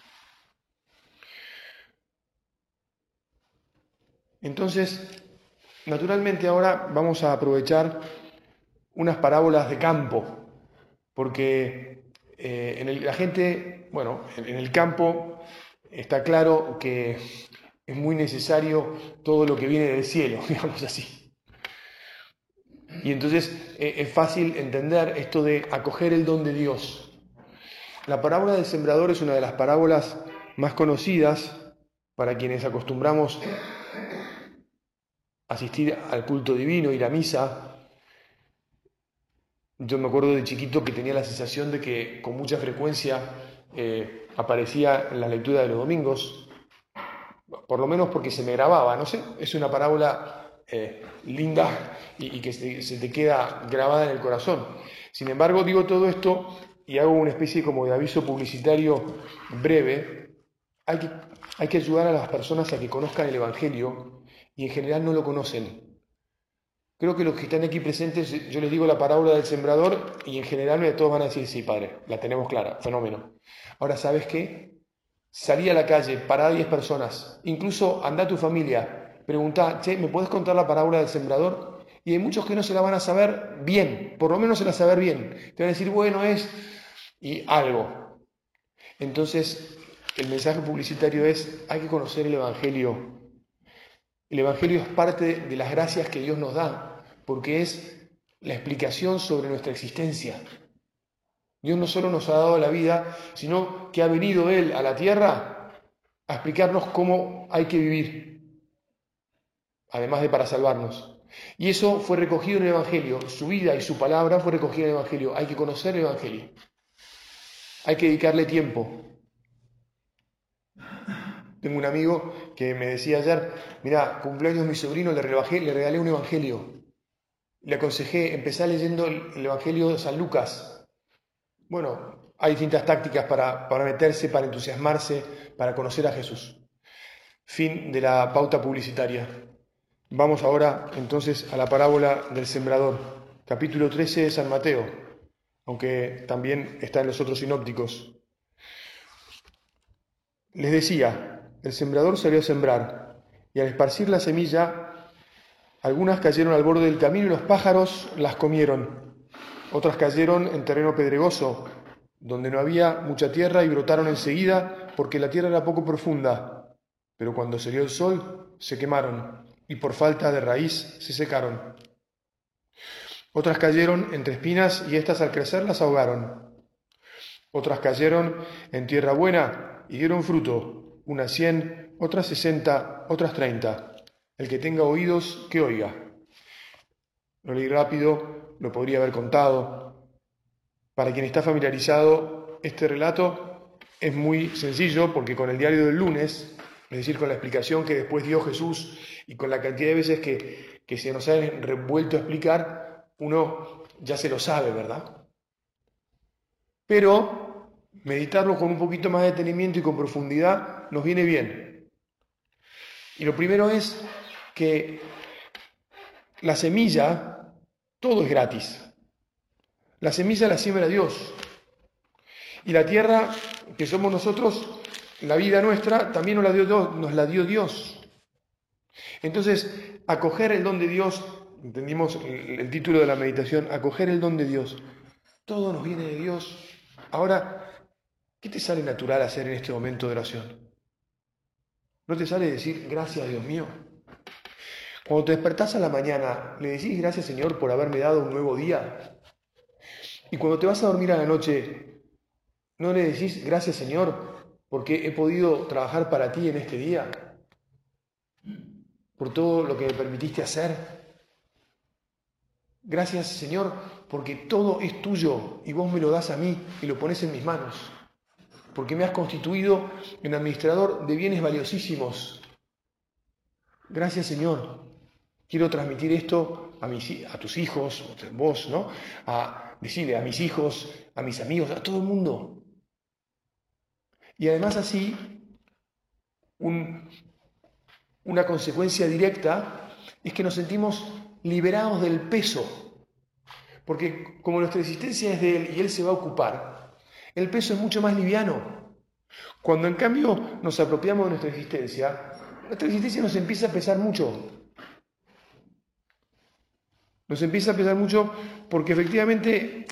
Entonces, 4.40 5.18
Naturalmente 5.88 6.46
ahora 6.46 6.90
vamos 6.92 7.24
a 7.24 7.32
aprovechar 7.32 8.00
unas 8.94 9.16
parábolas 9.16 9.70
de 9.70 9.78
campo, 9.78 10.22
porque 11.14 12.10
eh, 12.36 12.76
en 12.78 13.04
la 13.06 13.14
gente, 13.14 13.88
bueno, 13.90 14.20
en, 14.36 14.56
el 14.56 14.70
campo 14.70 15.42
está 15.90 16.22
claro 16.22 16.76
que 16.78 17.16
es 17.86 17.96
muy 17.96 18.14
necesario 18.14 18.98
todo 19.24 19.46
lo 19.46 19.56
que 19.56 19.66
viene 19.66 19.86
del 19.86 20.04
cielo, 20.04 20.40
digamos 20.48 20.82
así. 20.82 21.32
Y 23.02 23.10
entonces 23.10 23.74
eh, 23.78 23.94
es 23.96 24.12
fácil 24.12 24.58
entender 24.58 25.16
esto 25.16 25.42
de 25.42 25.66
acoger 25.70 26.12
el 26.12 26.26
don 26.26 26.44
de 26.44 26.52
Dios. 26.52 27.18
La 28.06 28.20
parábola 28.20 28.52
del 28.52 28.66
sembrador 28.66 29.10
es 29.10 29.22
una 29.22 29.32
de 29.32 29.40
las 29.40 29.52
parábolas 29.52 30.18
más 30.58 30.74
conocidas 30.74 31.56
para 32.14 32.36
quienes 32.36 32.66
acostumbramos 32.66 33.40
asistir 35.48 35.96
al 36.10 36.24
culto 36.24 36.54
divino, 36.54 36.92
ir 36.92 37.04
a 37.04 37.08
misa. 37.08 37.90
Yo 39.78 39.98
me 39.98 40.08
acuerdo 40.08 40.34
de 40.34 40.44
chiquito 40.44 40.84
que 40.84 40.92
tenía 40.92 41.14
la 41.14 41.24
sensación 41.24 41.70
de 41.70 41.80
que 41.80 42.20
con 42.20 42.36
mucha 42.36 42.58
frecuencia 42.58 43.20
eh, 43.74 44.26
aparecía 44.36 45.08
en 45.10 45.20
la 45.20 45.28
lectura 45.28 45.62
de 45.62 45.68
los 45.68 45.78
domingos, 45.78 46.48
por 47.66 47.80
lo 47.80 47.86
menos 47.86 48.08
porque 48.08 48.30
se 48.30 48.42
me 48.42 48.52
grababa, 48.52 48.96
no 48.96 49.06
sé, 49.06 49.22
es 49.38 49.54
una 49.54 49.70
parábola 49.70 50.62
eh, 50.66 51.02
linda 51.24 51.96
y, 52.18 52.40
que 52.40 52.52
se, 52.52 52.98
te 52.98 53.10
queda 53.10 53.66
grabada 53.70 54.04
en 54.04 54.10
el 54.10 54.20
corazón. 54.20 54.66
Sin 55.12 55.28
embargo, 55.28 55.64
digo 55.64 55.86
todo 55.86 56.08
esto 56.08 56.58
y 56.86 56.98
hago 56.98 57.12
una 57.12 57.30
especie 57.30 57.62
como 57.62 57.86
de 57.86 57.94
aviso 57.94 58.24
publicitario 58.24 59.02
breve. 59.62 60.34
Hay 60.86 60.98
que, 60.98 61.10
hay 61.58 61.68
que 61.68 61.78
ayudar 61.78 62.06
a 62.08 62.12
las 62.12 62.28
personas 62.28 62.72
a 62.72 62.80
que 62.80 62.88
conozcan 62.88 63.28
el 63.28 63.36
Evangelio 63.36 64.17
y 64.58 64.64
en 64.64 64.70
general 64.70 65.04
no 65.04 65.12
lo 65.12 65.22
conocen. 65.22 66.00
Creo 66.98 67.14
que 67.14 67.22
los 67.22 67.36
que 67.36 67.42
están 67.42 67.62
aquí 67.62 67.78
presentes, 67.78 68.50
yo 68.50 68.60
les 68.60 68.72
digo 68.72 68.86
la 68.86 68.98
parábola 68.98 69.34
del 69.34 69.44
sembrador 69.44 70.18
y 70.26 70.36
en 70.36 70.42
general 70.42 70.96
todos 70.96 71.12
van 71.12 71.22
a 71.22 71.26
decir, 71.26 71.46
sí, 71.46 71.62
padre, 71.62 72.00
la 72.08 72.18
tenemos 72.18 72.48
clara, 72.48 72.78
fenómeno. 72.80 73.34
Ahora, 73.78 73.96
¿sabes 73.96 74.26
qué? 74.26 74.72
Salí 75.30 75.70
a 75.70 75.74
la 75.74 75.86
calle, 75.86 76.18
para 76.18 76.50
10 76.50 76.66
personas, 76.66 77.40
incluso 77.44 78.04
anda 78.04 78.24
a 78.24 78.28
tu 78.28 78.36
familia, 78.36 79.22
pregunta, 79.24 79.80
che, 79.80 79.96
¿me 79.96 80.08
puedes 80.08 80.28
contar 80.28 80.56
la 80.56 80.66
parábola 80.66 80.98
del 80.98 81.08
sembrador? 81.08 81.86
Y 82.02 82.14
hay 82.14 82.18
muchos 82.18 82.44
que 82.44 82.56
no 82.56 82.64
se 82.64 82.74
la 82.74 82.80
van 82.80 82.94
a 82.94 83.00
saber 83.00 83.60
bien, 83.62 84.16
por 84.18 84.32
lo 84.32 84.40
menos 84.40 84.58
se 84.58 84.64
la 84.64 84.72
saber 84.72 84.98
bien. 84.98 85.52
Te 85.54 85.62
van 85.62 85.68
a 85.68 85.72
decir, 85.74 85.90
bueno, 85.90 86.24
es 86.24 86.50
y 87.20 87.44
algo. 87.46 88.18
Entonces, 88.98 89.78
el 90.16 90.28
mensaje 90.28 90.58
publicitario 90.62 91.24
es, 91.24 91.64
hay 91.68 91.78
que 91.78 91.86
conocer 91.86 92.26
el 92.26 92.34
Evangelio 92.34 93.17
el 94.30 94.38
Evangelio 94.38 94.80
es 94.80 94.88
parte 94.88 95.36
de 95.40 95.56
las 95.56 95.70
gracias 95.70 96.08
que 96.08 96.20
Dios 96.20 96.36
nos 96.38 96.54
da, 96.54 97.02
porque 97.24 97.62
es 97.62 98.08
la 98.40 98.54
explicación 98.54 99.20
sobre 99.20 99.48
nuestra 99.48 99.72
existencia. 99.72 100.42
Dios 101.62 101.78
no 101.78 101.86
solo 101.86 102.10
nos 102.10 102.28
ha 102.28 102.34
dado 102.34 102.58
la 102.58 102.68
vida, 102.68 103.16
sino 103.34 103.90
que 103.90 104.02
ha 104.02 104.06
venido 104.06 104.50
Él 104.50 104.72
a 104.72 104.82
la 104.82 104.94
tierra 104.94 105.72
a 106.26 106.34
explicarnos 106.34 106.86
cómo 106.88 107.48
hay 107.50 107.64
que 107.64 107.78
vivir, 107.78 108.62
además 109.90 110.20
de 110.20 110.28
para 110.28 110.46
salvarnos. 110.46 111.16
Y 111.56 111.70
eso 111.70 112.00
fue 112.00 112.16
recogido 112.16 112.58
en 112.58 112.64
el 112.64 112.70
Evangelio, 112.70 113.20
su 113.28 113.48
vida 113.48 113.74
y 113.74 113.80
su 113.80 113.98
palabra 113.98 114.40
fue 114.40 114.52
recogida 114.52 114.84
en 114.84 114.90
el 114.90 114.98
Evangelio. 114.98 115.36
Hay 115.36 115.46
que 115.46 115.56
conocer 115.56 115.96
el 115.96 116.02
Evangelio, 116.02 116.50
hay 117.84 117.96
que 117.96 118.06
dedicarle 118.06 118.44
tiempo, 118.44 119.08
tengo 121.60 121.78
un 121.78 121.84
amigo 121.84 122.54
que 122.56 122.74
me 122.74 122.86
decía 122.86 123.18
ayer, 123.18 123.52
mira, 123.82 124.20
cumpleaños 124.20 124.66
mi 124.66 124.74
sobrino, 124.74 125.12
le, 125.12 125.22
le 125.22 125.74
regalé 125.74 125.98
un 125.98 126.08
evangelio. 126.08 126.84
Le 127.62 127.74
aconsejé, 127.74 128.34
empezar 128.34 128.68
leyendo 128.68 129.06
el, 129.06 129.44
evangelio 129.44 129.90
de 129.90 129.98
San 129.98 130.16
Lucas. 130.16 130.84
Bueno, 131.68 132.32
hay 132.38 132.52
distintas 132.52 132.86
tácticas 132.86 133.24
para, 133.24 133.68
para 133.68 133.84
meterse, 133.84 134.28
para 134.28 134.46
entusiasmarse, 134.46 135.24
para 135.56 135.74
conocer 135.74 136.06
a 136.06 136.12
Jesús. 136.12 136.56
Fin 137.44 137.90
de 137.90 138.00
la 138.00 138.32
pauta 138.32 138.60
publicitaria. 138.60 139.26
Vamos 140.10 140.42
ahora 140.42 140.90
entonces 140.96 141.52
a 141.52 141.56
la 141.56 141.66
parábola 141.66 142.28
del 142.30 142.46
sembrador, 142.46 142.98
capítulo 143.44 143.90
13 143.90 144.22
de 144.22 144.30
San 144.30 144.48
Mateo, 144.48 144.86
aunque 145.66 146.24
también 146.26 146.78
está 146.80 147.00
en 147.00 147.08
los 147.08 147.20
otros 147.20 147.40
sinópticos. 147.40 148.14
Les 150.54 150.72
decía, 150.72 151.37
el 151.62 151.72
sembrador 151.72 152.16
salió 152.16 152.40
a 152.40 152.42
sembrar, 152.42 153.16
y 153.52 153.60
al 153.60 153.68
esparcir 153.68 154.08
la 154.08 154.20
semilla, 154.20 154.88
algunas 155.82 156.20
cayeron 156.20 156.52
al 156.52 156.62
borde 156.62 156.84
del 156.84 156.98
camino 156.98 157.26
y 157.26 157.30
los 157.30 157.42
pájaros 157.42 158.10
las 158.16 158.36
comieron. 158.36 159.14
Otras 159.72 159.96
cayeron 159.96 160.46
en 160.48 160.64
terreno 160.64 160.94
pedregoso, 160.94 161.68
donde 162.20 162.50
no 162.50 162.58
había 162.58 163.00
mucha 163.00 163.30
tierra 163.30 163.64
y 163.64 163.68
brotaron 163.68 164.08
enseguida 164.08 164.88
porque 164.96 165.18
la 165.18 165.30
tierra 165.30 165.48
era 165.48 165.64
poco 165.64 165.84
profunda. 165.84 166.74
Pero 167.16 167.34
cuando 167.34 167.58
salió 167.58 167.82
el 167.82 167.90
sol, 167.90 168.56
se 168.58 168.78
quemaron 168.78 169.46
y 169.68 169.76
por 169.76 169.92
falta 169.92 170.32
de 170.32 170.40
raíz 170.40 170.96
se 171.00 171.12
secaron. 171.12 171.74
Otras 173.32 173.58
cayeron 173.58 174.14
entre 174.14 174.34
espinas 174.34 174.84
y 174.88 174.96
éstas 174.96 175.20
al 175.20 175.30
crecer 175.30 175.64
las 175.64 175.82
ahogaron. 175.82 176.64
Otras 177.52 177.80
cayeron 177.80 178.36
en 178.72 178.86
tierra 178.86 179.12
buena 179.12 179.84
y 179.88 179.98
dieron 179.98 180.22
fruto, 180.22 180.87
unas 181.08 181.32
cien, 181.32 181.96
otras 181.98 182.26
sesenta, 182.26 183.06
otras 183.08 183.32
treinta. 183.32 183.96
El 184.36 184.46
que 184.46 184.58
tenga 184.58 184.82
oídos, 184.82 185.48
que 185.50 185.60
oiga. 185.60 185.94
Lo 187.42 187.54
leí 187.54 187.66
rápido, 187.66 188.56
lo 188.60 188.70
podría 188.70 188.98
haber 188.98 189.10
contado. 189.10 190.10
Para 190.94 191.12
quien 191.12 191.24
está 191.24 191.42
familiarizado, 191.42 192.60
este 192.62 192.86
relato 192.86 193.78
es 193.98 194.14
muy 194.14 194.50
sencillo 194.50 195.12
porque 195.14 195.34
con 195.34 195.48
el 195.48 195.56
diario 195.56 195.86
del 195.86 195.96
lunes, 195.96 196.54
es 196.90 196.98
decir, 196.98 197.18
con 197.18 197.28
la 197.28 197.34
explicación 197.34 197.86
que 197.86 197.94
después 197.94 198.24
dio 198.24 198.42
Jesús 198.42 198.98
y 199.26 199.34
con 199.34 199.48
la 199.48 199.62
cantidad 199.62 199.88
de 199.88 199.94
veces 199.94 200.20
que, 200.20 200.82
que 200.84 200.98
se 200.98 201.12
nos 201.12 201.26
ha 201.28 201.40
revuelto 201.40 202.16
a 202.16 202.20
explicar, 202.20 203.06
uno 203.18 203.84
ya 204.00 204.18
se 204.18 204.28
lo 204.28 204.38
sabe, 204.38 204.72
¿verdad? 204.72 205.26
Pero 206.86 207.47
meditarlo 208.04 208.56
con 208.56 208.70
un 208.70 208.78
poquito 208.78 209.10
más 209.10 209.22
de 209.22 209.30
detenimiento 209.30 209.78
y 209.78 209.82
con 209.82 209.96
profundidad 209.96 210.90
nos 210.90 211.04
viene 211.04 211.24
bien. 211.24 211.90
Y 213.18 213.24
lo 213.24 213.34
primero 213.34 213.68
es 213.68 214.00
que 214.54 215.00
la 216.40 216.54
semilla, 216.54 217.52
todo 218.00 218.22
es 218.22 218.30
gratis. 218.30 218.84
La 220.00 220.12
semilla 220.12 220.46
la 220.46 220.58
siembra 220.58 220.86
Dios. 220.86 221.34
Y 222.64 222.72
la 222.72 222.86
tierra, 222.86 223.34
que 223.76 223.86
somos 223.86 224.12
nosotros, 224.12 224.80
la 225.22 225.36
vida 225.36 225.60
nuestra, 225.62 226.12
también 226.12 226.36
nos 226.36 227.14
la 227.14 227.26
dio 227.26 227.44
Dios. 227.44 228.00
Entonces, 229.22 229.98
acoger 230.06 230.52
el 230.52 230.62
don 230.62 230.78
de 230.78 230.88
Dios, 230.88 231.24
entendimos 231.62 232.16
el, 232.24 232.60
el 232.60 232.70
título 232.70 233.00
de 233.00 233.06
la 233.06 233.16
meditación, 233.16 233.68
acoger 233.70 234.08
el 234.08 234.20
don 234.20 234.36
de 234.36 234.44
Dios. 234.44 234.76
Todo 235.44 235.72
nos 235.72 235.82
viene 235.82 236.04
de 236.04 236.16
Dios. 236.16 236.64
Ahora, 237.10 237.67
¿qué 238.40 238.48
te 238.48 238.60
sale 238.60 238.82
natural 238.82 239.22
hacer 239.22 239.46
en 239.48 239.54
este 239.54 239.72
momento 239.72 240.06
de 240.06 240.12
oración? 240.12 240.68
¿No 242.06 242.16
te 242.16 242.26
sale 242.26 242.50
decir 242.50 242.88
gracias 242.88 243.28
Dios 243.28 243.44
mío? 243.44 243.66
Cuando 245.06 245.24
te 245.24 245.32
despertás 245.32 245.74
a 245.74 245.78
la 245.78 245.88
mañana, 245.88 246.56
¿le 246.60 246.70
decís 246.70 246.98
gracias 246.98 247.26
Señor 247.26 247.58
por 247.58 247.70
haberme 247.70 247.98
dado 247.98 248.22
un 248.22 248.30
nuevo 248.30 248.56
día? 248.56 249.18
Y 250.30 250.36
cuando 250.36 250.58
te 250.58 250.66
vas 250.66 250.82
a 250.82 250.88
dormir 250.88 251.12
a 251.12 251.16
la 251.16 251.26
noche, 251.26 252.02
¿no 252.78 252.92
le 252.92 253.12
decís 253.12 253.44
gracias 253.44 253.76
Señor 253.76 254.56
porque 254.68 255.06
he 255.06 255.12
podido 255.12 255.66
trabajar 255.66 256.10
para 256.10 256.30
ti 256.30 256.48
en 256.48 256.58
este 256.58 256.76
día? 256.76 257.10
Por 259.16 259.32
todo 259.32 259.64
lo 259.64 259.76
que 259.76 259.86
me 259.86 259.94
permitiste 259.94 260.42
hacer. 260.42 260.76
Gracias 262.82 263.26
Señor 263.26 263.72
porque 264.08 264.34
todo 264.34 264.80
es 264.80 265.02
tuyo 265.02 265.62
y 265.64 265.72
vos 265.72 265.92
me 265.92 266.00
lo 266.00 266.10
das 266.10 266.30
a 266.30 266.36
mí 266.36 266.56
y 266.80 266.86
lo 266.86 266.98
pones 266.98 267.22
en 267.22 267.32
mis 267.32 267.44
manos. 267.44 267.74
Porque 268.78 268.94
me 268.94 269.02
has 269.02 269.10
constituido 269.10 269.90
en 270.22 270.34
administrador 270.34 271.04
de 271.04 271.16
bienes 271.16 271.42
valiosísimos. 271.42 272.40
Gracias 273.88 274.26
Señor. 274.26 274.84
Quiero 275.48 275.68
transmitir 275.68 276.12
esto 276.12 276.78
a, 276.80 277.38
tus 277.38 277.58
hijos, 277.58 278.04
vos, 278.34 278.68
¿no? 278.70 278.88
A 279.26 279.76
decirle 279.80 280.16
a 280.16 280.20
mis 280.20 280.38
hijos, 280.38 280.94
a 281.16 281.22
mis 281.22 281.40
amigos, 281.40 281.72
a 281.72 281.82
todo 281.82 281.96
el 281.96 282.04
mundo. 282.04 282.62
Y 284.36 284.46
además 284.46 284.76
así, 284.76 285.16
un, 286.58 287.10
una 288.22 288.46
consecuencia 288.46 289.08
directa 289.08 289.90
es 290.22 290.32
que 290.32 290.44
nos 290.44 290.54
sentimos 290.54 291.04
liberados 291.42 292.00
del 292.00 292.20
peso. 292.28 293.02
Porque 293.84 294.40
como 294.40 294.60
nuestra 294.60 294.80
existencia 294.80 295.32
es 295.32 295.40
de 295.40 295.56
Él 295.56 295.76
y 295.76 295.80
Él 295.80 295.90
se 295.90 296.04
va 296.04 296.10
a 296.10 296.12
ocupar, 296.12 296.77
el 297.38 297.50
peso 297.50 297.74
es 297.74 297.80
mucho 297.80 298.02
más 298.02 298.16
liviano. 298.16 298.96
Cuando 299.62 299.86
en 299.86 299.94
cambio 299.94 300.58
nos 300.62 300.80
apropiamos 300.80 301.26
de 301.26 301.30
nuestra 301.30 301.50
existencia, 301.50 302.32
nuestra 302.66 302.86
existencia 302.88 303.22
nos 303.22 303.36
empieza 303.36 303.66
a 303.66 303.72
pesar 303.72 303.98
mucho. 303.98 304.50
Nos 307.28 307.42
empieza 307.42 307.72
a 307.72 307.76
pesar 307.76 307.94
mucho 307.94 308.32
porque 308.68 308.92
efectivamente 308.92 309.86